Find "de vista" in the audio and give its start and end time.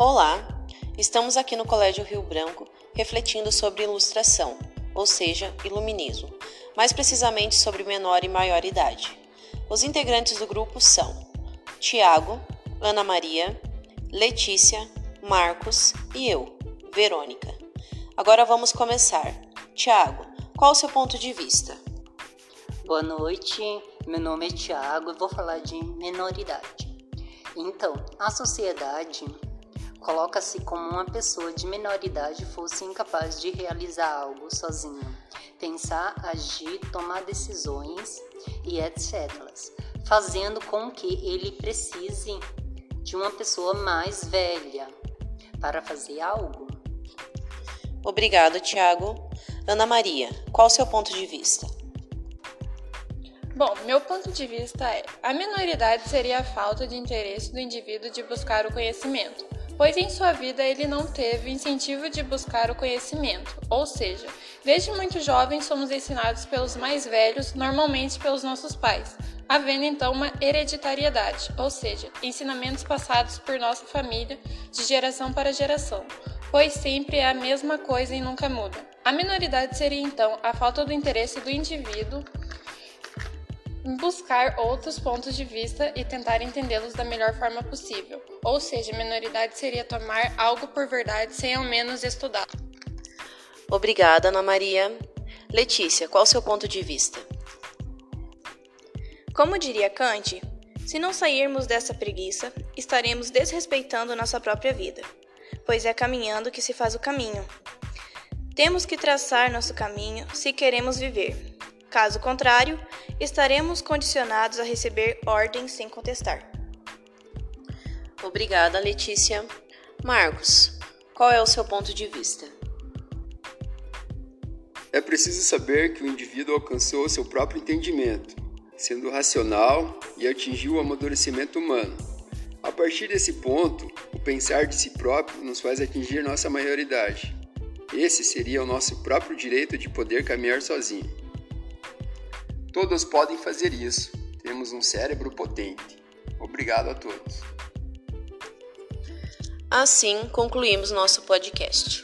21.18-21.76, 51.12-51.66, 54.32-54.88, 85.36-85.92, 96.68-97.18, 121.92-122.46